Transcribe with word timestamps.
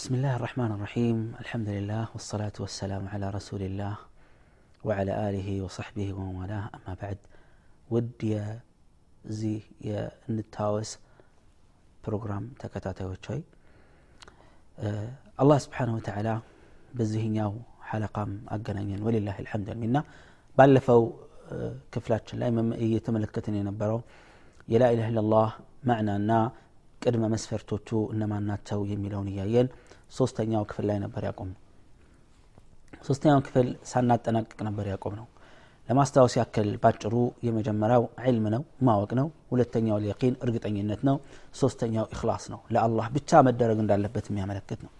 بسم 0.00 0.15
الله 0.15 0.35
الرحمن 0.35 0.71
الرحيم 0.71 1.33
الحمد 1.39 1.69
لله 1.69 2.07
والصلاة 2.13 2.53
والسلام 2.59 3.07
على 3.07 3.29
رسول 3.29 3.61
الله 3.61 3.95
وعلى 4.83 5.29
آله 5.29 5.61
وصحبه 5.61 6.13
ومن 6.13 6.35
والاه 6.41 6.65
أما 6.77 6.93
بعد 7.01 7.17
ود 7.89 8.21
زي 9.39 9.55
የንታወስ 9.87 10.91
ፕሮግራም 12.03 12.43
ተከታታዮች 12.61 13.23
ሆይ 13.31 13.41
አላህ 15.41 15.57
ስብሓንሁ 15.65 15.93
ወተዓላ 15.99 16.29
በዚህኛው 16.97 17.51
ሐለቃም 17.89 18.31
አገናኘን 18.55 19.03
ወሊላህ 19.07 19.35
ልሐምድ 19.45 19.69
ሚና 19.83 19.97
ባለፈው 20.57 21.03
ክፍላችን 21.93 22.39
ላይ 22.41 22.49
እየተመለከትን 22.87 23.57
የነበረው 23.59 23.99
የላኢላህ 24.73 25.07
ኢላላህ 25.13 25.49
ማዕናና 25.89 26.31
ቅድመ 27.02 27.24
መስፈርቶቹ 27.32 27.98
እነማን 28.12 28.44
ናቸው 28.50 28.80
የሚለውን 28.92 29.28
እያየን 29.32 29.68
ሶስተኛው 30.16 30.64
ክፍል 30.70 30.84
ላይ 30.90 30.98
ነበር 31.04 31.22
ያቆም 31.28 31.48
ነው 31.52 31.60
ሶስተኛው 33.06 33.40
ክፍል 33.46 33.68
ሳናጠናቅቅ 33.90 34.58
ነበር 34.68 34.86
ያቆም 34.92 35.14
ነው 35.20 35.26
ለማስታወስ 35.88 36.34
ያክል 36.38 36.68
ባጭሩ 36.82 37.14
የመጀመሪያው 37.46 38.04
ዕልም 38.28 38.46
ነው 38.54 38.62
ማወቅ 38.86 39.10
ነው 39.18 39.26
ሁለተኛው 39.52 39.98
የቂን 40.06 40.34
እርግጠኝነት 40.44 41.02
ነው 41.08 41.16
ሶስተኛው 41.60 42.06
ኢክላስ 42.14 42.44
ነው 42.52 42.60
ለአላህ 42.74 43.06
ብቻ 43.16 43.42
መደረግ 43.48 43.80
እንዳለበት 43.84 44.26
የሚያመለክት 44.30 44.80
ነው 44.86 44.92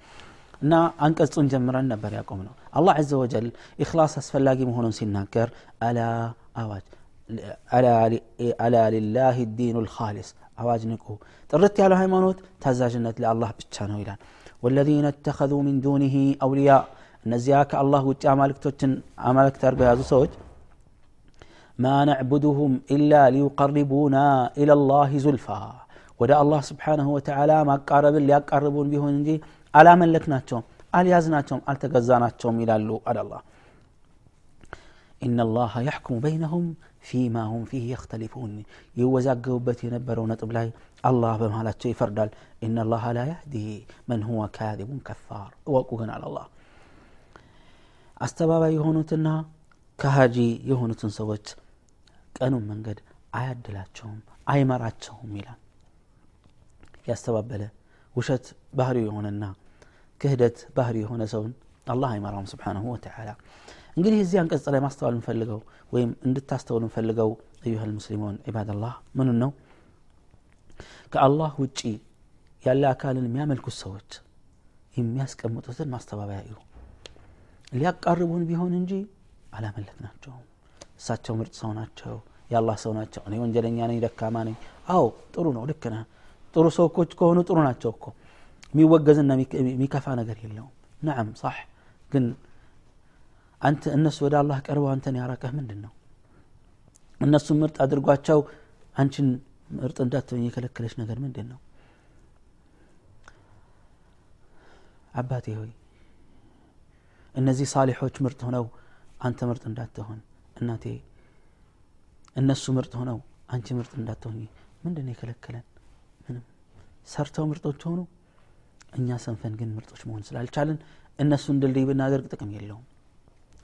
እና 0.63 0.75
አንቀጹን 1.07 1.49
ጀምረን 1.53 1.89
ነበር 1.93 2.13
ያቆም 2.19 2.41
ነው 2.47 2.55
አላህ 2.79 2.99
ዘ 3.09 3.19
ወጀል 3.23 3.49
ኢክላስ 3.85 4.15
አስፈላጊ 4.21 4.61
መሆኑን 4.71 4.95
ሲናገር 4.99 5.49
አላ 5.89 5.99
አዋጅ 6.63 6.87
ألا 8.66 8.86
لله 8.96 9.36
الدين 9.48 9.76
الخالص. 9.84 10.30
أواجنكو 10.60 11.14
ترتي 11.50 11.82
على 11.86 11.96
هاي 12.00 12.08
مانوت 12.14 12.38
تزاجنة 12.64 13.18
لله 13.24 13.50
بتشانو 13.58 13.96
إلان. 14.02 14.20
والذين 14.64 15.06
اتخذوا 15.14 15.62
من 15.68 15.76
دونه 15.86 16.16
أولياء. 16.46 16.84
نزياك 17.34 17.72
الله 17.84 18.02
وجه 18.10 18.34
أمالك 18.34 18.58
توتن 18.64 18.92
أمالك 19.30 19.56
تربي 19.62 19.84
هذا 19.90 20.02
ما 21.84 21.96
نعبدهم 22.10 22.72
إلا 22.96 23.22
ليقربونا 23.36 24.26
إلى 24.62 24.74
الله 24.78 25.10
زلفا. 25.26 25.62
ودا 26.20 26.36
الله 26.44 26.62
سبحانه 26.72 27.08
وتعالى 27.16 27.58
ما 27.70 27.76
قارب 27.90 28.16
اللي 28.22 28.34
أقربون 28.42 28.86
بهن 28.92 29.24
جي 29.26 29.36
ألا 29.78 29.94
ملكناتهم 30.02 30.64
أليازناتهم 30.98 31.60
ألتقزاناتهم 31.70 32.54
إلى 32.62 32.76
الله. 33.24 33.42
አላ 35.21 35.27
ኢነ 35.27 35.45
ላሀ 35.49 35.83
ያሕኩሙ 35.87 36.17
በይነሁም 36.25 36.65
ፊማ 37.03 37.37
ሁም 37.51 37.63
ፊህ 37.71 37.85
የክተሊፉን 37.91 38.53
ይወዛገቡበት 39.01 39.79
የነበረው 39.85 40.25
ነጥብ 40.31 40.51
ላይ 40.57 40.69
አላህ 41.05 41.35
በመሃላቸው 41.41 41.89
ይፈርዳል 41.93 42.31
ኢነ 42.67 42.85
ላሀ 42.93 43.13
ላ 43.17 43.23
ያህዲ 43.31 43.55
መን 44.09 44.23
ሁወ 44.29 44.43
ካዚቡን 44.57 45.01
ከፋር 45.09 45.51
እወቁ 45.69 45.91
ግን 46.01 46.11
አለ 46.15 46.25
አላህ 46.31 46.47
አስተባባይ 48.21 48.73
የሆኑትና 48.77 49.29
ከሃጂ 49.99 50.37
የሆኑትን 50.71 51.13
ሰዎች 51.19 51.47
ቀኑን 52.39 52.65
መንገድ 52.71 52.99
አያድላቸውም 53.39 54.19
አይመራቸውም 54.53 55.33
ይላል 55.41 55.61
ያስተባበለ 57.09 57.63
ውሸት 58.15 58.47
ባህሪው 58.79 59.07
የሆነና 59.09 59.45
ክህደት 60.21 60.59
ባህሪ 60.77 60.97
የሆነ 61.05 61.23
ሰውን 61.33 61.53
አላህ 61.87 62.11
አይመራውም 62.15 62.47
ስብሓንሁ 62.53 62.85
ወተዓላ 62.93 63.31
እንግዲህ 63.97 64.19
እዚህ 64.25 64.39
አንቀጽ 64.43 64.65
ላይ 64.75 64.81
ማስተዋል 64.87 65.15
እንፈልገው 65.19 65.61
ወይም 65.95 66.11
እንድታስተውል 66.29 66.83
እንፈልገው 66.87 67.31
አዩሃ 67.65 67.83
ልሙስሊሙን 67.91 68.37
ዒባድላህ 68.49 68.95
ምኑን 69.19 69.39
ነው 69.45 69.51
ከአላህ 71.13 71.53
ውጪ 71.63 71.81
ያለ 72.63 72.85
አካልን 72.93 73.27
የሚያመልኩት 73.29 73.77
ሰዎች 73.83 74.11
የሚያስቀምጡትን 74.95 75.89
ማስተባበያ 75.95 76.39
እዩ 76.47 76.55
ሊያቃርቡን 77.73 78.43
ቢሆን 78.51 78.73
እንጂ 78.81 78.93
አላመለክናቸውም 79.57 80.45
እሳቸው 81.01 81.35
ምርጥ 81.41 81.55
ሰው 81.63 81.71
ናቸው 81.79 82.15
የአላህ 82.53 82.77
ሰው 82.85 82.93
ናቸው 82.99 83.23
እኔ 83.29 83.35
ወንጀለኛ 83.43 83.79
ነኝ 83.91 83.99
ደካማ 84.05 84.37
ነኝ 84.49 84.57
አዎ 84.95 85.05
ጥሩ 85.35 85.47
ነው 85.57 85.65
ልክ 85.71 85.85
ነህ 85.95 86.03
ጥሩ 86.55 86.67
ሰዎች 86.79 87.11
ከሆኑ 87.21 87.39
ጥሩ 87.49 87.59
ናቸው 87.69 87.91
እኮ 87.97 88.05
የሚወገዝና 88.75 89.33
የሚከፋ 89.71 90.07
ነገር 90.21 90.37
የለውም 90.45 90.73
ነዓም 91.01 91.31
ሳሕ 91.41 91.57
ግን 92.11 92.25
አንተ 93.62 93.84
እነሱ 93.98 94.18
ወደ 94.26 94.36
አላህ 94.42 94.60
ቀርበው 94.66 94.90
አንተን 94.94 95.18
ያራቀህ 95.20 95.52
ምንድን 95.58 95.80
ነው 95.86 95.92
እነሱን 97.22 97.58
ምርጥ 97.64 97.78
አድርጓቸው 97.86 98.40
አንቺን 98.96 99.28
ምርጥ 99.80 99.98
እንዳትሆኝ 100.06 100.44
የከለከለች 100.48 100.94
ነገር 101.02 101.18
ምንድን 101.26 101.48
ነው 101.52 101.60
አባቴ 105.14 105.48
ሆይ 105.60 105.72
እነዚህ 107.36 107.68
ሳሊሖች 107.74 108.16
ምርጥ 108.26 108.40
ሆነው 108.48 108.66
አንተ 109.22 109.40
ምርጥ 109.50 109.64
እንዳትሆን 109.70 110.20
እናቴ 110.62 110.86
እነሱ 112.36 112.74
ምርጥ 112.78 112.94
ሆነው 113.00 113.18
አንቺ 113.54 113.68
ምርጥ 113.78 113.94
እንዳትሆኝ 114.00 114.42
ምንድን 114.84 115.06
ነው 115.08 115.14
የከለከለን? 115.14 115.66
ምንም። 116.26 116.44
ሰርተው 117.12 117.46
ምርጦች 117.50 117.82
ሆኑ? 117.88 118.00
እኛ 118.98 119.18
ሰንፈን 119.26 119.54
ግን 119.60 119.70
ምርጦች 119.76 120.02
መሆን 120.08 120.24
ስላልቻልን 120.28 120.78
እነሱን 121.20 121.60
ድልድይ 121.62 121.86
ብናደርግ 121.90 122.26
ጥቅም 122.34 122.50
የለውም 122.56 122.86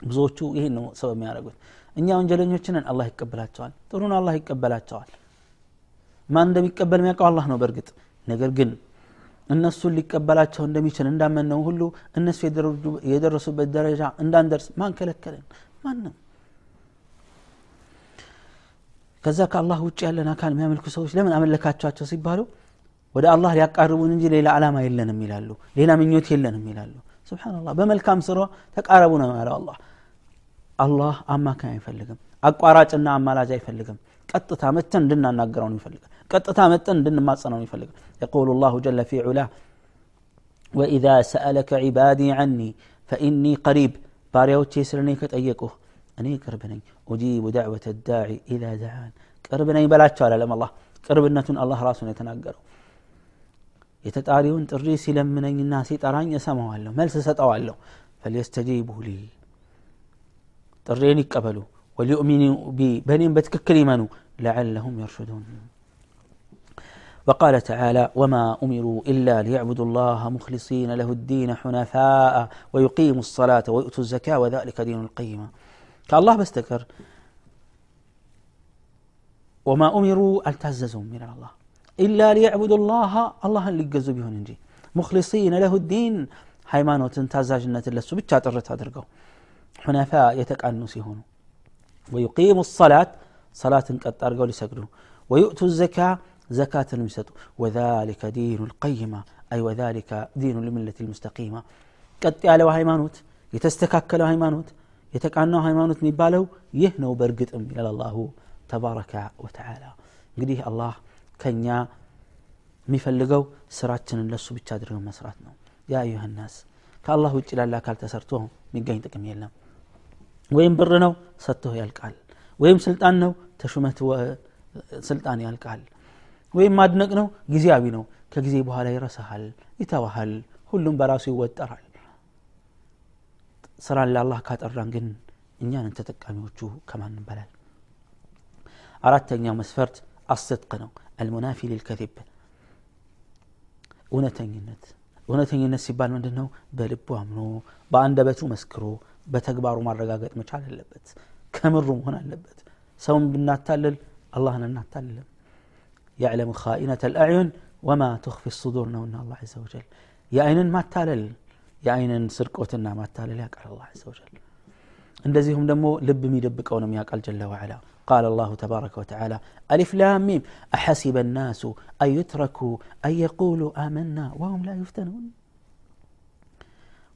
ብዙዎቹ 0.01 0.39
ይህን 0.57 0.73
ነው 0.77 0.85
ሰው 0.99 1.09
የሚያደርጉት። 1.13 1.55
እኛ 1.95 2.07
ወንጀለኞችንን 2.19 2.83
አላህ 2.91 3.05
ይቀበላቸዋል። 3.11 3.71
ጥሩን 3.91 4.13
አላህ 4.17 4.33
ይቀበላቸዋል። 4.39 5.09
ማን 6.29 6.47
እንደሚቀበል 6.49 6.99
የሚያውቀው 7.01 7.27
አላህ 7.29 7.45
ነው 7.51 7.57
በእርግጥ። 7.61 7.89
ነገር 8.27 8.51
ግን 8.57 8.69
እነሱን 9.49 9.93
ሊቀበላቸው 9.97 10.63
እንደሚችል 10.67 11.07
እንዳመነው 11.11 11.59
ሁሉ 11.67 11.81
እነሱ 12.17 12.39
የደረሱበት 13.11 13.69
ደረጃ 13.75 14.01
እንዳንደርስ 14.23 14.67
ማን 14.79 14.93
ከለከለን? 14.97 15.43
ማንም። 15.85 16.15
ከዛ 19.23 19.39
ከአላህ 19.51 19.79
ውጭ 19.85 19.99
ያለን 20.07 20.27
አካል 20.33 20.51
የሚያመልኩ 20.53 20.85
ሰዎች 20.95 21.11
ለምን 21.17 21.33
አመለካቸኋቸው 21.37 22.05
ሲባሉ 22.11 22.39
ወደ 23.15 23.25
አላህ 23.33 23.51
ሊያቃርቡን 23.57 24.11
እንጂ 24.15 24.25
ሌላ 24.33 24.47
ዓላማ 24.57 24.77
የለንም 24.85 25.19
ይላሉ 25.25 25.49
ሌላ 25.75 25.91
ምኞት 25.99 26.27
የለንም 26.33 26.65
ይላሉ 26.71 26.93
سبحان 27.29 27.53
الله. 27.59 27.71
بمل 27.79 27.99
كام 28.07 28.19
سرو؟ 28.27 28.43
تقاربونا 28.75 29.25
ما 29.29 29.35
على 29.41 29.53
الله. 29.59 29.75
الله 30.85 31.13
أما 31.33 31.53
كان 31.59 31.71
يفلقم 31.79 32.17
أقارات 32.49 32.91
أن 32.97 33.07
أما 33.17 33.31
لا 33.37 33.43
جاي 33.49 33.57
يفلقم 33.61 33.97
قط 34.31 34.49
تامتن 34.61 35.03
لنا 35.09 35.29
نقرون 35.39 35.73
يفلقم 35.79 36.09
قط 36.31 36.45
تامتن 36.57 36.97
لنا 37.05 37.21
ما 37.27 37.33
صنون 37.41 37.61
يفلقم 37.65 37.95
يقول 38.23 38.47
الله 38.55 38.73
جل 38.85 38.99
في 39.09 39.17
علا 39.25 39.45
وإذا 40.79 41.15
سألك 41.33 41.69
عبادي 41.83 42.27
عني 42.37 42.69
فإني 43.09 43.53
قريب. 43.67 43.93
باريو 44.33 44.63
تيسرني 44.73 45.13
كتأيكوه 45.21 45.71
أني 46.19 46.37
كربني 46.43 46.79
أجيب 47.11 47.45
دعوة 47.57 47.85
الداعي 47.95 48.37
إذا 48.53 48.71
دعان 48.83 49.11
كربني 49.45 49.87
بلا 49.91 50.07
على 50.25 50.35
لما 50.41 50.53
الله 50.57 50.69
كربنة 51.05 51.47
الله 51.63 51.79
راسنا 51.87 52.09
يتنقرون 52.13 52.63
የተጣሪውን 54.06 54.64
ጥሪ 54.70 54.86
ሲለምነኝና 55.02 55.74
ሲጠራኝ 55.88 56.30
እሰማዋለሁ 56.38 56.92
መልስ 57.00 57.14
እሰጠዋለሁ 57.20 57.76
ፈልየስተጂቡ 58.22 58.88
ሊ 59.06 59.12
ጥሬን 60.86 61.20
ይቀበሉ 61.22 61.58
ወሊዩእሚኑ 61.98 62.44
ቢ 62.78 62.88
በእኔም 63.08 63.34
በትክክል 63.36 63.76
ይመኑ 63.82 64.02
ለዓለሁም 64.46 64.96
የርሽዱን 65.02 65.44
وقال 67.26 67.54
تعالى 67.70 68.04
وما 68.20 68.44
أمروا 68.64 68.98
إلا 69.12 69.42
ليعبدوا 69.46 69.86
الله 69.88 70.20
مخلصين 70.36 70.90
له 71.00 71.08
الدين 71.18 71.50
حنفاء 71.54 72.34
ويقيموا 72.72 73.20
الصلاة 73.20 73.66
ويؤتوا 73.74 74.04
الزكاة 74.04 74.38
وذلك 74.42 74.76
دين 74.80 75.00
القيمة 75.06 75.48
كالله 76.08 76.34
بستكر 76.36 76.80
وما 79.68 79.88
أمروا 79.98 80.48
التعززوا 80.50 81.04
من 81.14 81.22
الله 81.32 81.50
إلا 82.04 82.26
ليعبدوا 82.36 82.78
الله 82.80 83.12
الله 83.46 83.64
اللي 83.70 83.84
يقزوا 83.86 84.14
بهن 84.16 84.34
نجي 84.40 84.56
مخلصين 84.98 85.54
له 85.64 85.72
الدين 85.80 86.16
ሃይማኖት 86.74 87.14
ታዛዥነት 87.32 87.86
ለሱ 87.96 88.10
ብቻ 88.18 88.30
ጥርት 88.44 88.66
አድርገው 88.74 89.04
ሁነፋ 89.84 90.12
የተቃኑ 90.40 90.80
ሲሆኑ 90.92 91.18
ወዩቂሙ 92.08 92.58
ሰላት 92.78 93.10
ሰላትን 93.56 93.96
ቀጥ 94.04 94.18
አድርገው 94.26 94.46
ሊሰግዱ 94.50 94.78
ወዩእቱ 95.30 95.60
ዘካ 95.80 95.98
ዘካትን 96.58 97.00
የሚሰጡ 97.02 97.28
ወዛሊከ 97.62 98.22
ዲኑ 98.36 98.60
ልቀይማ 98.70 99.14
አይ 99.54 99.60
ወዛሊከ 99.66 100.10
ዲኑ 100.42 100.56
ልምለት 100.66 100.98
ልሙስተቂማ 101.04 101.54
ቀጥ 102.22 102.40
ያለው 102.50 102.68
ሃይማኖት 102.76 103.14
የተስተካከለው 103.56 104.26
ሃይማኖት 104.32 104.68
የተቃናው 105.12 105.60
ሃይማኖት 105.68 105.98
የሚባለው 106.02 106.44
ይህ 106.82 106.92
ነው 107.04 107.12
በእርግጥም 107.20 107.64
ይላል 107.72 107.88
አላሁ 107.94 108.16
ተባረከ 108.72 109.12
ወተዓላ 109.44 109.84
እንግዲህ 110.36 110.60
አላህ 110.70 110.94
ከኛ 111.39 111.65
የሚፈልገው 112.87 113.41
ስራችንን 113.77 114.27
ለሱ 114.33 114.47
ብቻ 114.57 114.67
አድርገው 114.75 115.01
መስራት 115.07 115.37
ነው። 115.45 115.53
ያ 115.87 115.97
አዩሃ 116.03 116.23
ናስ 116.35 116.55
ከአላህ 117.05 117.31
ውጭ 117.37 117.49
ላለ 117.59 117.73
አካል 117.79 117.95
ተሰርቶ 118.01 118.31
የሚገኝ 118.69 118.97
ጥቅም 119.05 119.23
የለም። 119.29 119.51
ወይም 120.51 120.73
ብር 120.79 120.91
ነው 121.03 121.13
ሰጥቶ 121.45 121.73
ያልቃል። 121.79 122.15
ወይም 122.59 122.77
ስልጣን 122.85 123.15
ነው 123.23 123.31
ተሹመት 123.61 123.97
ስልጣን 125.09 125.39
ያልቃል። 125.45 125.81
ወይም 126.53 126.73
ማድነቅ 126.79 127.11
ነው 127.19 127.27
ጊዜያዊ 127.49 127.85
ነው። 127.95 128.03
ከጊዜ 128.33 128.55
በኋላ 128.67 128.87
ይረሳሃል 128.95 129.43
ይተዋሃል 129.81 130.31
ሁሉም 130.71 130.95
በራሱ 130.99 131.25
ይወጠራል። 131.31 131.83
ስራን 133.79 134.09
ለአላህ 134.13 134.39
ካጠራን 134.47 134.89
ግን 134.95 135.05
እኛንን 135.61 135.93
ተጠቃሚዎቹ 135.97 136.59
ከማንም 136.89 137.23
በላል 137.27 137.49
አራተኛው 139.03 139.55
መስፈርት 139.59 139.95
አስድቅ 140.34 140.72
ነው 140.82 140.90
አልሙናፊ 141.22 141.68
ሊልከዚብ 141.72 142.14
እውነተኝነት 144.14 144.84
እውነተኝነት 145.28 145.82
ሲባል 145.86 146.10
ምንድን 146.16 146.34
ነው 146.40 146.46
በልቡ 146.78 147.08
አምኖ 147.20 147.40
በአንደበቱ 147.90 148.40
መስክሮ 148.52 148.84
በተግባሩ 149.32 149.76
ማረጋገጥ 149.88 150.32
መቻል 150.40 150.62
አለበት 150.70 151.06
ከምሩ 151.56 151.86
መሆን 151.98 152.16
አለበት 152.20 152.58
ሰውን 153.00 153.26
ብናታልል 153.34 153.96
አላህን 154.38 154.64
እናታልልም 154.70 155.28
يعلم 156.18 156.50
خائنة 156.54 157.02
الأعين 157.04 157.48
وما 157.88 158.10
تخفي 158.24 158.48
الصدور 158.54 158.86
نونا 158.94 159.18
الله 159.22 159.36
عز 159.42 159.54
وجل 159.62 159.84
የአይንን 160.32 160.68
ማታለል 160.76 161.22
የአይንን 161.82 162.24
ስርቆትና 162.36 162.86
ማታለል 163.00 163.38
ያውቃል 163.44 163.64
አላህ 163.70 163.86
عز 163.92 164.02
وجل 164.10 164.32
እንደዚሁም 165.24 165.64
ደግሞ 165.70 165.84
ልብ 166.08 166.22
የሚደብቀውንም 166.28 166.92
ያውቃል 166.98 167.20
ጀለ 167.26 167.40
ወዓላ 167.52 167.72
قال 168.07 168.25
الله 168.25 168.55
تبارك 168.55 168.97
وتعالى 168.97 169.39
ألف 169.71 169.93
لام 169.93 170.27
ميم 170.27 170.41
أحسب 170.73 171.17
الناس 171.17 171.67
أن 172.01 172.09
يتركوا 172.19 172.77
أن 173.05 173.11
يقولوا 173.11 173.87
آمنا 173.87 174.33
وهم 174.35 174.65
لا 174.65 174.75
يفتنون. 174.75 175.31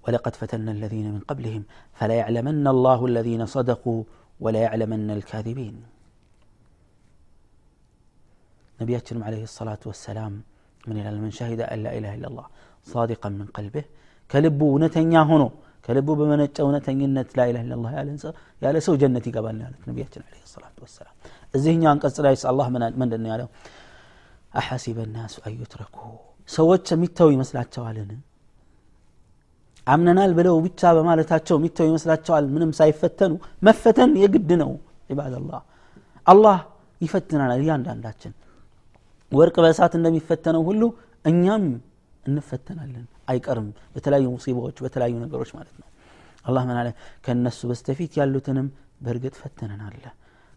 ولقد 0.07 0.35
فتنا 0.35 0.71
الذين 0.71 1.13
من 1.13 1.19
قبلهم 1.19 1.63
فليعلمن 1.93 2.67
الله 2.67 3.05
الذين 3.05 3.45
صدقوا 3.45 4.03
وليعلمن 4.39 5.11
الكاذبين. 5.11 5.83
نبياتنا 8.81 9.25
عليه 9.25 9.43
الصلاة 9.43 9.79
والسلام 9.85 10.41
من 10.87 11.21
من 11.21 11.31
شهد 11.31 11.61
أن 11.61 11.83
لا 11.83 11.97
إله 11.97 12.15
إلا 12.15 12.27
الله 12.27 12.45
صادقا 12.83 13.29
من 13.29 13.45
قلبه 13.45 13.83
كلبو 14.31 14.79
نتنيا 14.79 15.21
هنا 15.21 15.49
ከልቡ 15.85 16.07
በመነጨ 16.19 16.55
እውነተኝነት 16.65 17.29
ላይላ 17.39 17.57
ለላህ 17.69 17.91
ያለ 18.61 18.75
ሰው 18.87 18.95
ጀነት 19.01 19.25
ይገባል 19.29 19.57
ያሉት 19.65 19.83
ነቢያችን 19.89 20.23
አለ 20.25 20.41
ሰላቱ 20.53 20.77
ወሰላም 20.85 21.15
እዚህኛ 21.53 21.83
አንቀጽ 21.93 22.17
ላይ 22.25 22.35
አላህ 22.51 22.67
ምንድን 23.01 23.23
ያለው 23.31 23.47
አሐሲበ 24.53 24.99
ናሱ 25.15 25.35
አዩትረኩ 25.47 25.97
ሰዎች 26.49 26.85
የሚተው 26.93 27.29
ይመስላቸዋልን 27.35 28.11
አምነናል 29.87 30.31
ብለው 30.37 30.55
ብቻ 30.65 30.91
በማለታቸው 30.97 31.55
የሚተው 31.59 31.85
ይመስላቸዋል 31.89 32.45
ምንም 32.55 32.71
ሳይፈተኑ 32.79 33.33
መፈተን 33.67 34.11
የግድ 34.23 34.51
ነው 34.61 34.71
ዒባደላህ 35.09 35.61
አላህ 36.25 36.57
ይፈትናል 37.01 37.51
እያንዳንዳችን 37.57 38.33
ወርቅ 39.31 39.55
በእሳት 39.63 39.93
እንደሚፈተነው 39.99 40.63
ሁሉ 40.69 40.83
እኛም 41.25 41.63
እንፈተናለን። 42.23 43.05
አይቀርም። 43.27 43.67
በተለያዩ 43.93 44.25
ሙሲባዎች 44.35 44.77
በተለያዩ 44.85 45.15
ነገሮች 45.23 45.51
ማለት 45.57 45.75
ነው። 45.81 45.87
አላህ 46.45 46.63
ምን 46.69 46.77
አለ? 46.81 46.87
ከእነሱ 47.25 47.59
በስተፊት 47.69 48.11
ያሉትንም 48.19 48.67
በእርግጥ 49.03 49.35
ፈተነናል። 49.41 49.97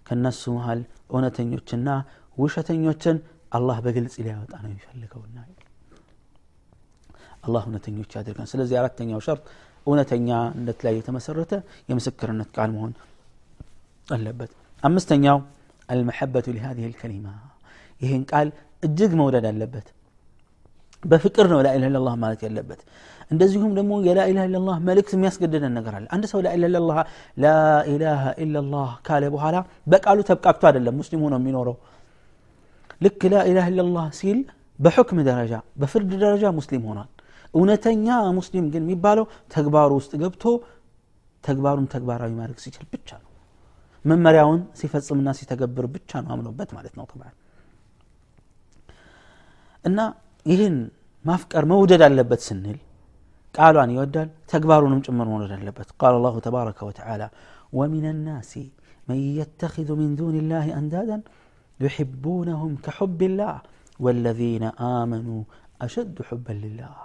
ከእነሱ 0.06 0.42
መሃል 0.56 0.80
እውነተኞችና 1.10 1.88
ውሸተኞችን 2.36 3.16
አላህ 3.52 3.76
በግልጽ 3.84 4.14
ሊያወጣ 4.24 4.52
ነው 4.62 4.70
የሚፈልገውና 4.70 5.36
አላህ 7.44 7.62
እውነተኞች 7.66 8.10
ያድርገን 8.16 8.48
ስለዚህ 8.50 8.76
አራተኛው 8.80 9.20
ሸርጥ 9.26 9.42
እውነተኛነት 9.86 10.78
ላይ 10.86 10.94
የተመሰረተ 10.98 11.52
የምስክርነት 11.90 12.48
ቃል 12.56 12.70
መሆን 12.76 12.92
አለበት። 14.08 14.52
አምስተኛው 14.82 15.38
አልመሐበቱ 15.88 16.46
ሊሃዚህ 16.56 16.86
ልከሊማ። 16.92 17.26
ይህን 18.00 18.22
ቃል 18.30 18.48
እጅግ 18.82 19.12
መውደድ 19.20 19.46
አለበት 19.50 19.86
በፍቅር 21.03 21.45
ነው 21.51 21.59
ላኢላህ 21.65 21.89
ኢላላህ 21.91 22.15
ማለት 22.23 22.41
ያለበት 22.45 22.81
እንደዚሁም 23.31 23.71
ደግሞ 23.77 23.91
የላኢላህ 24.07 24.45
ኢላላህ 24.49 24.77
መልእክት 24.87 25.11
የሚያስገድደን 25.15 25.73
ነገር 25.77 25.93
አለ 25.97 26.05
አንድ 26.15 26.25
ሰው 26.31 26.39
ላኢላህ 26.45 26.69
ኢላላህ 26.71 26.99
ላኢላሃ 27.43 28.23
ኢላላህ 28.45 28.89
ካለ 29.07 29.25
በኋላ 29.35 29.57
በቃሉ 29.93 30.19
ተብቃቅቶ 30.29 30.63
አይደለም 30.69 30.97
ሙስሊም 31.01 31.21
ሆኖ 31.25 31.35
የሚኖረው 31.41 31.77
ልክ 33.01 33.21
ላኢላህ 33.33 33.67
ኢላላህ 33.73 34.07
ሲል 34.19 34.39
በሑክም 34.79 35.19
ደረጃ 35.29 35.53
በፍርድ 35.81 36.11
ደረጃ 36.23 36.45
ሙስሊም 36.59 36.83
ሆኗል 36.89 37.09
እውነተኛ 37.53 38.07
ሙስሊም 38.37 38.65
ግን 38.73 38.83
የሚባለው 38.85 39.25
ተግባሩ 39.55 39.91
ውስጥ 39.99 40.11
ገብቶ 40.23 40.43
ተግባሩን 41.43 41.87
ተግባራዊ 41.93 42.31
ማድረግ 42.39 42.57
ሲችል 42.63 42.85
ብቻ 42.93 43.09
ነው 43.21 43.27
መመሪያውን 44.05 44.59
ሲፈጽምና 44.79 45.29
ሲተገብር 45.37 45.85
ብቻ 45.95 46.11
ነው 46.23 46.31
አምኖበት 46.35 46.69
ማለት 46.77 46.93
ነው 46.99 47.05
ተባል 47.11 47.33
እና 49.83 49.99
ይህን 50.51 50.77
ማፍቀር 51.29 51.63
መውደድ 51.71 52.01
አለበት 52.07 52.41
ስንል 52.47 52.77
ቃሏን 53.57 53.91
ይወዳል 53.95 54.29
ተግባሩንም 54.51 55.01
ጭምር 55.07 55.27
መውደድ 55.33 55.53
አለበት 55.57 55.89
ቃል 56.01 56.13
አላሁ 56.19 56.35
ተባረከ 56.47 56.79
ወተዓላ 56.89 57.23
ومن 57.79 58.05
الناس 58.15 58.51
من 59.09 59.19
يتخذ 59.39 59.87
من 60.01 60.09
دون 60.15 60.35
الله 60.41 60.65
أندادا 60.79 61.17
يحبونهم 61.79 62.71
كحب 62.85 63.19
الله 63.29 63.55
والذين 64.03 64.63
آمنوا 65.01 65.41
أشد 65.85 66.15
حبا 66.27 66.53
لله 66.63 66.95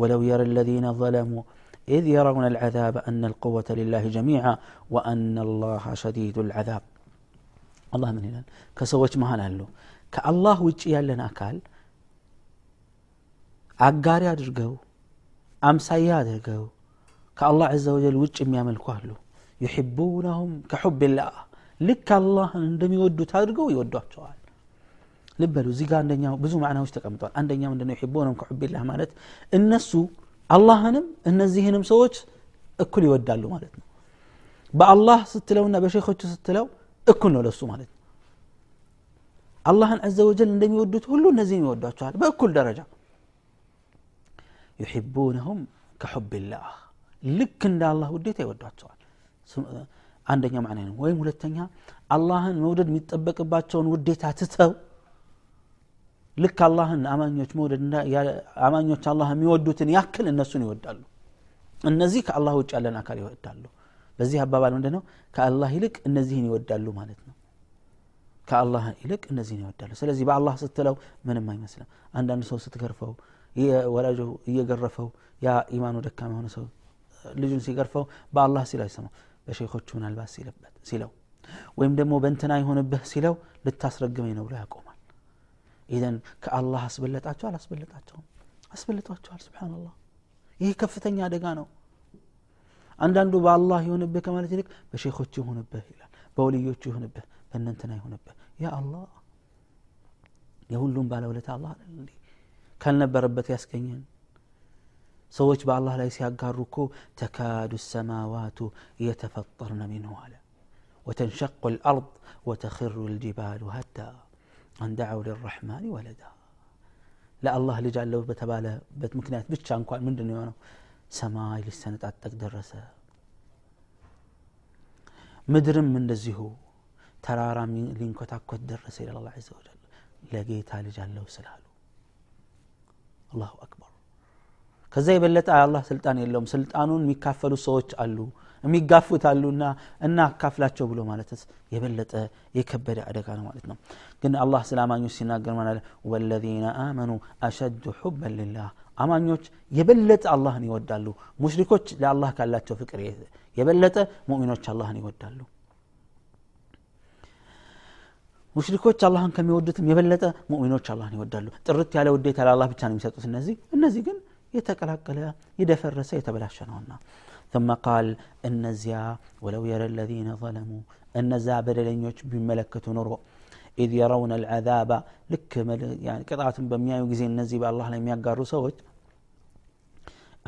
ولو 0.00 0.20
يرى 0.30 0.42
الذين 0.42 0.86
ظلموا 1.02 1.42
إذ 1.88 2.04
يرون 2.16 2.44
العذاب 2.52 2.94
أن 3.08 3.22
القوة 3.30 3.68
لله 3.80 4.04
جميعا 4.16 4.54
وأن 4.94 5.36
الله 5.46 5.84
شديد 5.94 6.36
العذاب 6.38 6.82
الله 7.94 8.10
من 8.16 8.24
هنا 8.28 8.42
كسوش 8.76 9.12
مهان 9.22 9.40
له 9.58 9.68
كالله 10.14 10.56
وجه 10.68 11.00
لنا 11.08 11.26
أكال 11.30 11.56
አጋሪ 13.78 14.24
አድርገው 14.32 14.72
አምሳያ 15.62 16.08
አድርገው 16.20 16.62
ከአላህ 17.36 17.70
ዘ 17.84 17.92
ወጀል 17.96 18.16
ውጭ 18.22 18.36
የሚያመልኩ 18.42 18.84
አሉ 18.94 19.10
ዩሕቡነሁም 19.60 20.52
ከሑብላህ 20.70 21.34
ልክ 21.80 22.08
አላህን 22.16 22.64
እንደሚወዱት 22.70 23.30
አድርገው 23.38 23.66
ይወዷቸዋል 23.74 24.38
ልበሉ 25.38 25.66
እዚህ 25.74 25.86
ጋር 25.90 25.98
አንደኛው 26.02 26.34
ብዙ 26.42 26.52
ማዕናዎች 26.62 26.90
ተቀምጠዋል 26.96 27.32
አንደኛ 27.40 27.62
ምንድነው 27.72 27.94
ዩሕቡነሁም 27.96 28.36
ከሑብላህ 28.40 28.82
ማለት 28.90 29.10
እነሱ 29.58 29.90
አላህንም 30.50 31.06
እነዚህንም 31.30 31.84
ሰዎች 31.90 32.14
እኩል 32.78 33.02
ይወዳሉ 33.08 33.42
ማለት 33.54 33.72
ነው 33.78 33.84
በአላህ 34.74 35.20
ስትለውና 35.32 35.76
በሼኮቹ 35.84 36.20
ስትለው 36.32 36.66
እኩል 37.06 37.32
ነው 37.36 37.42
ለሱ 37.46 37.60
ማለት 37.72 37.88
ነው 37.90 38.00
አላህን 39.64 40.00
ዘ 40.16 40.26
ወጀል 40.28 40.48
እንደሚወዱት 40.54 41.04
ሁሉ 41.12 41.24
እነዚህም 41.34 41.64
ይወዷቸዋል 41.66 42.14
በእኩል 42.22 42.50
ደረጃ 42.58 42.80
ዩሕቡነሁም 44.79 45.59
ከሑብላህ። 46.01 46.67
ልክ 47.23 47.61
እንደ 47.69 47.81
አላህ 47.91 48.09
ውዴታ 48.15 48.37
ይወዷቸዋል። 48.45 48.95
አንደኛ 50.27 50.55
ማዕና 50.63 50.79
ነው። 50.87 50.95
ወይም 51.03 51.17
ሁለተኛ 51.21 51.57
አላህን 52.09 52.57
መውደድ 52.63 52.87
የሚጠበቅባቸውን 52.91 53.87
ውዴታ 53.93 54.23
ትተው 54.39 54.71
ልክ 56.37 56.59
አላህን 56.67 57.01
አማኞች 57.13 57.51
መውደድ 57.59 57.81
አማኞች 58.65 59.05
አላህ 59.11 59.29
የሚወዱትን 59.33 59.89
ያክል 59.95 60.25
እነሱን 60.31 60.63
ይወዳሉ። 60.65 60.99
እነዚህ 61.83 62.21
ከአላህ 62.27 62.53
ውጭ 62.59 62.69
ያለን 62.77 62.95
አካል 63.01 63.17
ይወዳሉ። 63.21 63.63
በዚህ 64.19 64.39
አባባል 64.43 64.71
ምንድ 64.75 64.87
ነው 64.95 65.01
ከአላህ 65.33 65.69
ይልቅ 65.75 65.95
እነዚህን 66.07 66.45
ይወዳሉ 66.49 66.87
ማለት 66.97 67.19
ነው። 67.27 67.35
ከአላህ 68.47 68.85
ይልቅ 69.01 69.23
እነዚህን 69.33 69.61
ይወዳሉ። 69.63 69.91
ስለዚህ 69.99 70.23
በአላህ 70.29 70.53
ስትለው 70.63 70.95
ምንም 71.25 71.45
አይመስልም። 71.53 71.89
አንዳንድ 72.13 72.43
ሰው 72.49 72.57
ስትገርፈው 72.63 73.11
ወላጁ 73.95 74.19
እየገረፈው 74.49 75.07
ያ 75.41 75.49
ኢማኑ 75.75 75.97
ደካማ 76.05 76.31
የሆነ 76.33 76.47
ሰው 76.55 76.65
ልጁን 77.35 77.61
ሲገርፈው 77.65 78.03
በአላህ 78.33 78.63
ሲል 78.69 78.81
አይሰማው 78.85 79.13
በሼኮቹ 79.47 79.87
ምናልባት 79.97 80.29
ሲለው 80.89 81.09
ወይም 81.79 81.93
ደግሞ 81.99 82.13
በእንትና 82.23 82.53
የሆንብህ 82.59 83.03
ሲለው 83.11 83.33
ልታስረግመኝ 83.65 84.33
ነው 84.37 84.43
ብሎ 84.47 84.53
ያቆማል። 84.61 84.97
ኢዘን 85.89 86.15
ከአላህ 86.43 86.81
አስበለጣቸው 86.87 87.45
አላስበለጣቸውም? 87.49 88.25
አስበልጧቸዋል። 88.73 89.41
ስብናላህ 89.45 89.93
ይህ 90.59 90.73
ከፍተኛ 90.81 91.17
አደጋ 91.27 91.45
ነው። 91.59 91.67
አንዳንዱ 92.99 93.33
በአላህ 93.45 93.79
የሆንብህ 93.87 94.21
ከማለት 94.25 94.51
ይልቅ 94.53 94.67
በሼኮቹ 94.91 95.33
የሆንብህ 95.41 95.85
ይላል 95.91 96.05
በወልዮቹ 96.37 96.81
የሆንብህ 96.91 97.25
በእነንትና 97.49 97.91
የሆንብህ 97.97 98.35
ያ 98.63 98.69
አላህ 98.77 99.05
የሁሉም 100.69 101.05
ባለውለታ 101.11 101.49
አላህ 101.55 101.71
እንዴ 101.93 102.09
ካልነበረበት 102.82 103.48
ያስገኘን 103.54 104.00
ሰዎች 105.34 105.60
በአላህ 105.68 105.94
ላይ 106.00 106.08
ሲያጋሩ 106.16 106.58
እኮ 106.68 106.76
ተካዱ 107.20 107.72
ሰማዋቱ 107.92 108.58
የተፈጠርነ 109.08 109.82
ሚንሁ 109.92 110.14
አለ 110.24 110.34
وتنشق 111.06 111.62
الأرض 111.72 112.08
وتخر 112.48 112.96
الجبال 113.10 113.62
هدا 113.76 114.10
أن 114.82 114.90
دعوا 115.00 115.22
للرحمن 115.26 115.84
ولدا 115.94 116.30
لا 117.42 117.50
الله 117.58 117.76
لجعل 117.84 118.08
له 118.12 118.20
بتبالى 118.30 118.72
بت 119.00 119.12
مكنيات 119.18 119.46
بتشا 119.52 119.74
انكوان 119.78 120.00
من 120.06 120.14
دنيا 120.20 120.40
ነው 120.48 120.56
ሰማይ 121.18 121.60
ሊሰነጣጠቅ 121.66 122.32
ደረሰ 122.42 122.70
ምድርም 125.48 125.90
እንደዚሁ 126.00 126.38
ተራራ 127.24 127.58
ሊንኮታኮት 127.98 128.62
ደረሰ 128.70 128.96
ይላል 129.04 129.16
አላህ 129.20 129.34
ዐዘ 129.38 129.48
ወጀል 129.56 129.78
ለጌታ 130.32 130.70
ልጅ 130.86 130.96
አለው 131.04 131.26
ስላሉ 131.36 131.62
አላሁ 133.29 133.51
አክበር። 133.63 133.85
ከዛ 134.93 135.07
የበለጠ 135.15 135.49
አላህ 135.59 135.81
ስልጣን 135.89 136.17
የለውም። 136.21 136.47
ስልጣኑን 136.53 137.01
የሚካፈሉ 137.05 137.53
ሰዎች 137.65 137.89
አሉ 138.03 138.17
የሚጋፉት 138.63 139.23
አሉና 139.29 139.63
እና 140.01 140.17
አካፍላቸው 140.29 140.85
ብሎ 140.91 140.99
ማለትስ 141.09 141.41
የበለጠ 141.73 142.13
የከበደ 142.57 142.99
አደጋ 143.09 143.27
ነው 143.37 143.43
ማለት 143.47 143.65
ነው። 143.71 143.77
ግን 144.23 144.33
አላህ 144.43 144.61
ስለ 144.69 144.79
አማኞች 144.85 145.13
ሲናገር 145.17 145.53
ማለት 145.59 145.77
ወለዚነ 146.11 146.65
አመኑ 146.83 147.11
አሸዱ 147.47 147.85
ሑበን 147.99 148.33
ልላህ 148.39 148.67
አማኞች 148.97 149.43
የበለጠ 149.71 150.25
አላህን 150.33 150.65
ይወዳሉ። 150.67 151.05
ሙሽሪኮች 151.39 151.85
ለአላህ 152.01 152.31
ካላቸው 152.37 152.77
ፍቅር 152.81 153.01
የበለጠ 153.57 153.95
ሙእሚኖች 154.29 154.65
አላህን 154.73 154.99
ይወዳሉ 155.01 155.39
ሙሽሪኮች 158.58 159.00
አላህን 159.08 159.32
ከሚወዱትም 159.36 159.86
የበለጠ 159.90 160.24
ሙእሚኖች 160.50 160.86
አላህን 160.92 161.14
ይወዳሉ 161.18 161.46
ጥርት 161.66 161.92
ያለ 161.98 162.08
ውዴታ 162.16 162.38
ለአላህ 162.48 162.66
ብቻ 162.72 162.80
ነው 162.88 162.94
የሚሰጡት 162.94 163.24
እነዚህ 163.30 163.56
እነዚህ 163.76 164.02
ግን 164.08 164.18
የተቀላቀለ 164.54 165.20
የደፈረሰ 165.62 166.10
የተበላሸ 166.18 166.58
ነውና 166.70 166.92
ثم 167.54 167.68
قال 167.86 168.06
እነዚያ 168.48 168.96
ولو 169.44 169.62
يرى 169.72 169.86
الذين 169.92 170.28
ظلموا 170.42 170.82
እነዛ 171.20 171.48
በደለኞች 171.66 172.18
ቢመለከቱ 172.30 172.86
ኑሮ 172.96 173.10
ኢዝ 173.82 173.92
የረውነ 173.98 174.32
ልዓዛባ 174.42 174.90
ልክ 175.32 175.52
ቅጣትን 176.28 176.64
በሚያዩ 176.70 177.02
ጊዜ 177.12 177.22
እነዚህ 177.30 177.58
በአላህ 177.62 177.86
ላይ 177.92 177.98
የሚያጋሩ 178.00 178.40
ሰዎች 178.54 178.76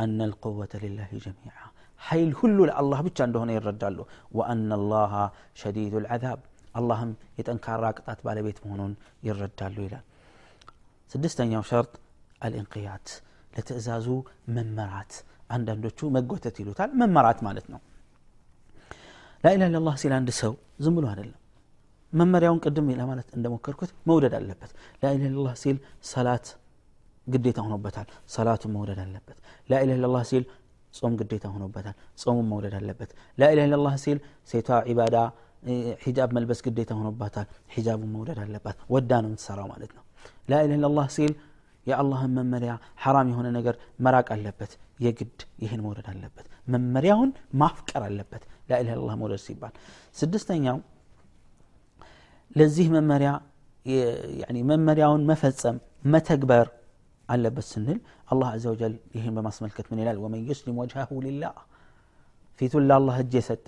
አነ 0.03 0.19
ልቁወተ 0.31 0.75
ልላህ 0.85 1.11
ጀሚዓ 1.25 1.55
ኃይል 2.01 2.31
ሁሉ 2.41 2.59
ለአላህ 2.71 2.99
ብቻ 3.07 3.19
እንደሆነ 3.29 3.51
ይረዳሉ 3.57 3.99
ወአነ 4.39 4.71
ላሃ 4.91 5.15
ሸዲዱ 5.61 5.95
ልዓዛብ 6.05 6.41
አላህም 6.76 7.10
የጠንካራ 7.38 7.84
ቅጣት 7.98 8.20
ባለቤት 8.26 8.58
መሆኑን 8.64 8.94
ይረዳሉ 9.28 9.78
ይላል። 9.86 10.06
ስድስተኛው 11.12 11.64
ሸርጥ 11.70 11.94
አልእንቅያት 12.42 13.08
ለትእዛዙ 13.54 14.08
መመራት። 14.56 15.14
አንዳንዶቹ 15.50 16.10
መጎተት 16.16 16.56
ይሉታል 16.62 16.90
መመራት 17.02 17.40
ማለት 17.48 17.66
ነው። 17.74 17.80
ላኢላ 19.44 19.64
ኢላላህ 19.70 19.96
ሲል 20.02 20.14
አንድ 20.18 20.30
ሰው 20.40 20.54
ዝም 20.84 20.96
ብሎ 20.98 21.06
አይደለም። 21.12 21.38
መመሪያውን 22.14 22.60
ቅድም 22.66 22.88
ለማለት 23.00 23.28
እንደሞከርኩት 23.38 23.92
መውደድ 24.10 24.34
አለበት። 24.40 24.72
ላኢላ 25.02 25.24
ኢላላህ 25.24 25.56
ሲል 25.64 25.78
ሰላት 26.12 26.48
ግዴታ 27.28 27.60
ሆኖበታል 27.66 28.08
ሰላቱን 28.28 28.72
መውደድ 28.76 29.00
አለበት። 29.04 29.38
ላኢላ 29.70 29.92
ኢላላህ 29.98 30.24
ሲል 30.32 30.44
ጾም 30.94 31.14
ግዴታ 31.20 31.46
ሆኖበታል 31.54 31.96
ጾሙን 32.24 32.48
መውደድ 32.52 32.74
አለበት። 32.80 33.10
ላኢላ 33.38 33.60
ኢላላህ 33.68 33.96
ሲል 34.04 34.18
ሴቷ 34.50 34.70
ዒባዳ 34.90 35.16
ሒጃብ 36.04 36.30
መልበስ 36.38 36.60
ግዴታ 36.66 36.92
ሆኖባታል። 37.00 37.48
ሒጃቡን 37.74 38.10
መውደድ 38.16 38.40
አለባት። 38.44 38.78
ወዳ 38.90 39.12
ነው 39.24 39.30
የምትሰራው 39.30 39.68
ማለት 39.74 39.92
ነው። 39.98 40.04
ላኢላ 40.50 40.86
ሲል 41.16 41.34
የአላህን 41.88 42.32
መመሪያ 42.38 42.72
ሐራም 43.04 43.28
የሆነ 43.32 43.48
ነገር 43.58 43.76
መራቅ 44.00 44.28
አለበት። 44.36 44.72
የግድ 45.00 45.40
ይህን 45.64 45.82
መውደድ 45.86 46.08
አለበት። 46.12 46.46
መመሪያውን 46.68 47.30
ማፍቀር 47.54 48.04
አለበት። 48.10 48.44
ኢላላህ 48.74 49.16
መውደድ 49.22 49.42
ሲባል 49.46 49.74
ስድስተኛው 50.16 50.78
ለዚህ 52.56 52.88
መመሪያ 52.96 53.32
መመሪያውን 54.72 55.22
መፈጸም 55.30 55.78
መተግበር 56.06 56.68
አለበት 57.30 57.66
ስንል 57.70 58.00
አላህ 58.28 58.48
አዘ 58.56 58.66
ወጀል 58.74 58.94
ይህን 59.16 59.34
በማስመልከት 59.38 59.86
ምን 59.92 60.00
ይላል? 60.02 60.18
ወመን 60.24 60.42
ዩስሊም 60.50 60.78
ወጅሃሁ 60.82 61.12
ሊላህ 61.26 61.54
ፊቱን 62.62 62.84
ለአላህ 62.90 63.16
እጅ 63.24 63.34
የሰጠ 63.40 63.66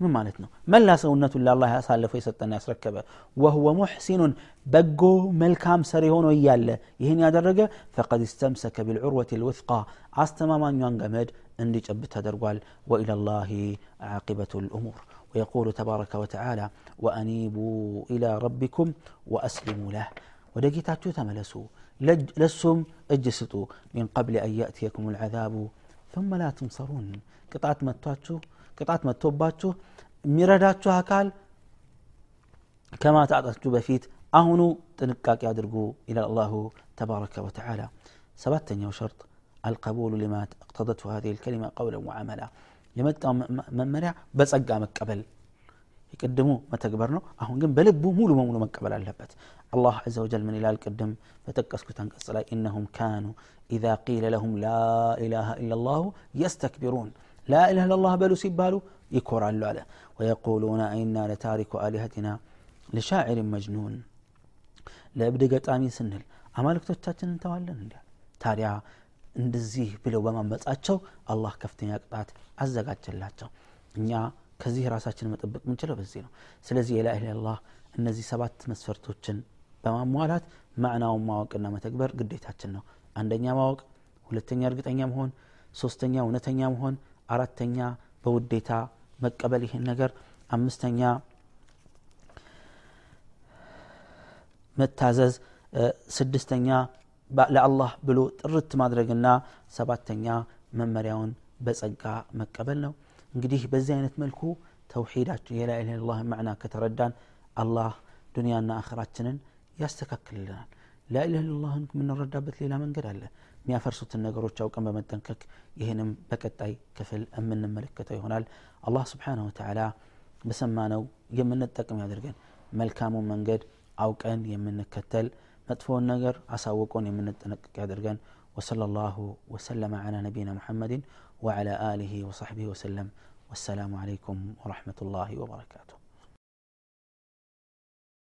ምን 0.00 0.10
ማለት 0.16 0.36
ነው 0.42 0.48
መላ 0.72 0.88
ሰውነቱን 1.02 1.42
ለአላህ 1.46 1.70
ያሳለፈው 1.76 2.18
የሰጠና 2.20 2.52
ያስረከበ 2.58 2.96
ወህወ 3.42 3.66
ሙሕሲኑን 3.80 4.32
በጎ 4.72 5.02
መልካም 5.42 5.80
ሰሪ 5.90 6.04
ሆኖ 6.14 6.28
እያለ 6.36 6.68
ይህን 7.04 7.22
ያደረገ 7.26 7.60
ፈቀድ 7.96 8.22
እስተምሰከ 8.28 8.84
ቢልዑርወት 8.88 9.32
ልውትቃ 9.42 9.70
አስተማማኟን 10.24 10.98
ገመድ 11.02 11.30
እንዲጨብጥ 11.64 12.10
ተደርጓል 12.16 12.60
ወኢላ 12.92 13.18
ላህ 13.28 13.50
ዓቂበቱ 14.16 14.52
ልእሙር 14.66 15.00
ويقول 15.34 15.66
تبارك 15.80 16.12
وتعالى 16.22 16.66
وأنيبوا 17.04 18.04
إلى 18.12 18.38
ربكم 18.38 18.86
وأسلموا 19.32 19.90
له 19.96 20.06
ودقيتاتو 20.54 21.08
تملسوا 21.18 21.66
لسم 22.42 22.78
اجسطوا 23.14 23.66
من 23.96 24.04
قبل 24.16 24.34
أن 24.46 24.50
يأتيكم 24.60 25.02
العذاب 25.12 25.54
ثم 26.14 26.30
لا 26.34 26.48
تنصرون 26.58 27.06
قطعت 27.52 27.78
متاتشو 27.88 28.36
ቅጣት 28.77 29.01
መጥቶባችሁ 29.09 29.69
የሚረዳችሁ 30.25 30.91
አካል 30.99 31.27
ከማጣጣችሁ 33.01 33.69
በፊት 33.75 34.03
አሁኑ 34.33 34.61
ጥንቃቄ 34.99 35.41
አድርጉ 35.51 35.75
ይላል 36.09 36.25
አላሁ 36.29 36.53
ተባረከ 36.99 37.35
ወተዓላ 37.47 37.81
ሰባተኛው 38.43 38.91
ሸርጥ 38.99 39.19
አልቀቡሉ 39.63 40.13
ሊማ 40.21 40.35
እቅተደቱ 40.63 41.01
هذه 41.13 41.29
الكلمة 41.35 41.67
قولا 41.79 41.99
وعملا 42.07 42.47
የመጣው 42.95 43.31
መመሪያ 43.79 44.09
በጸጋ 44.37 44.69
መቀበል 44.83 45.19
የቅድሙ 46.13 46.49
መተግበር 46.71 47.09
ነው 47.15 47.21
አሁን 47.43 47.55
ግን 47.61 47.71
በልቡ 47.77 48.03
ሙሉ 48.19 48.29
በሙሉ 48.37 48.55
መቀበል 48.63 48.93
አለበት 48.97 49.31
አላህ 49.73 49.95
አዘ 50.05 50.15
ወጀል 50.25 50.41
ምን 50.47 50.55
ይላል 50.59 50.77
ቅድም 50.83 51.11
በጠቀስኩት 51.45 51.97
አንቀጽ 52.03 52.27
ላይ 52.35 52.43
ኢነሁም 52.55 52.85
ካኑ 52.97 53.25
ኢዛ 53.69 53.85
ቂለ 54.05 54.25
ለሁም 54.33 54.53
ላ 54.63 54.67
ኢላሃ 55.25 55.49
ኢላ 55.63 55.77
ላሁ 55.87 56.03
የስተክቢሩን 56.41 57.09
ላኢላህ 57.48 57.86
ለላህ 57.92 58.12
በሉ 58.20 58.32
ሲባሉ 58.42 58.74
ይኮራሉ 59.16 59.62
አለ 59.70 59.78
ወየቁሉነ 60.18 60.82
ኢና 60.98 61.16
ለታሪኩ 61.30 61.72
አሊሀቲና 61.86 62.28
ለሻዒርን 62.88 63.48
መጅኑን 63.54 63.94
ለእብድ 65.18 65.42
ገጣሚ 65.52 65.82
ስንል 65.96 66.22
አማልክቶቻችን 66.58 67.28
እንተዋለን 67.32 67.78
እንዲያል 67.84 68.06
ታዲያ 68.44 68.68
እንደዚህ 69.36 69.90
ብለው 70.04 70.20
በማመጻቸው 70.26 70.96
አላህ 71.32 71.52
ከፍተኛ 71.62 71.90
ቅጣት 72.02 72.30
አዘጋጀላቸው 72.64 73.48
እኛ 74.00 74.10
ከዚህ 74.62 74.84
ራሳችን 74.94 75.30
መጠበቅ 75.32 75.62
ምንችለው 75.68 75.96
በዚህ 76.00 76.20
ነው 76.24 76.32
ስለዚህ 76.66 76.94
የላ 76.98 77.48
እነዚህ 77.98 78.24
ሰባት 78.32 78.60
መስፈርቶችን 78.72 79.38
በማሟላት 79.84 80.44
ማዕናውን 80.82 81.24
ማወቅና 81.28 81.66
መተግበር 81.74 82.10
ግዴታችን 82.20 82.70
ነው 82.76 82.82
አንደኛ 83.20 83.46
ማወቅ 83.58 83.80
ሁለተኛ 84.26 84.62
እርግጠኛ 84.70 85.00
መሆን 85.12 85.30
ሶስተኛ 85.74 86.14
እውነተኛ 86.24 86.60
መሆን 86.74 86.94
አራተኛ 87.28 87.78
በውዴታ 88.24 88.70
መቀበል 89.18 89.62
ይህን 89.66 89.84
ነገር 89.90 90.10
አምስተኛ 90.50 91.00
መታዘዝ 94.76 95.34
ስድስተኛ 96.16 96.68
ለአላህ 97.50 97.90
ብሎ 98.08 98.18
ጥርት 98.40 98.70
ማድረግና 98.80 99.26
ሰባተኛ 99.76 100.26
መመሪያውን 100.78 101.30
በጸጋ 101.66 102.04
መቀበል 102.40 102.78
ነው። 102.84 102.92
እንግዲህ 103.34 103.62
በዚህ 103.72 103.92
አይነት 103.96 104.14
መልኩ 104.22 104.40
ተውሒዳችን 104.90 105.58
የላኢላህ 105.58 105.94
ኢላላህ 105.94 106.18
ማዕና 106.30 106.50
ከተረዳን 106.62 107.12
አላህ 107.56 107.92
ዱንያና 108.36 108.72
አኸራችንን 108.80 109.36
ያስተካክልልናል 109.78 110.68
ላኢላህ 111.15 111.41
ኢላላህን 111.43 111.83
የምንረዳበት 111.93 112.55
ሌላ 112.61 112.73
መንገድ 112.83 113.05
አለ 113.11 113.21
የሚያፈርሱትን 113.63 114.21
ነገሮች 114.27 114.57
አውቀን 114.65 114.85
በመጠንቀቅ 114.87 115.39
ይህንም 115.81 116.09
በቀጣይ 116.29 116.73
ክፍል 116.97 117.23
የምንመለከተው 117.39 118.17
ይሆናል 118.19 118.43
አላህ 118.89 119.03
ስብሓንሁ 119.13 119.45
ወተዓላ 119.49 119.81
በሰማነው 120.49 121.03
የምንጠቅም 121.39 122.01
ያደርገን 122.03 122.35
መልካሙን 122.81 123.27
መንገድ 123.33 123.61
አውቀን 124.05 124.41
የምንከተል 124.53 125.27
መጥፎውን 125.69 126.05
ነገር 126.13 126.35
አሳውቆን 126.55 127.07
የምንጠነቀቅ 127.09 127.73
ያደርገን 127.83 128.19
وصلى 128.57 128.85
الله 128.85 129.15
وسلم 129.47 129.95
على 129.95 130.17
نبينا 130.21 130.51
محمد 130.53 130.93
وعلى 131.41 131.93
آله 131.93 132.13
وصحبه 132.23 132.65
وسلم 132.67 133.07
والسلام 133.49 133.91
عليكم 133.95 134.37
ورحمة 134.61 134.99
الله 135.01 135.29
وبركاته 135.41 135.95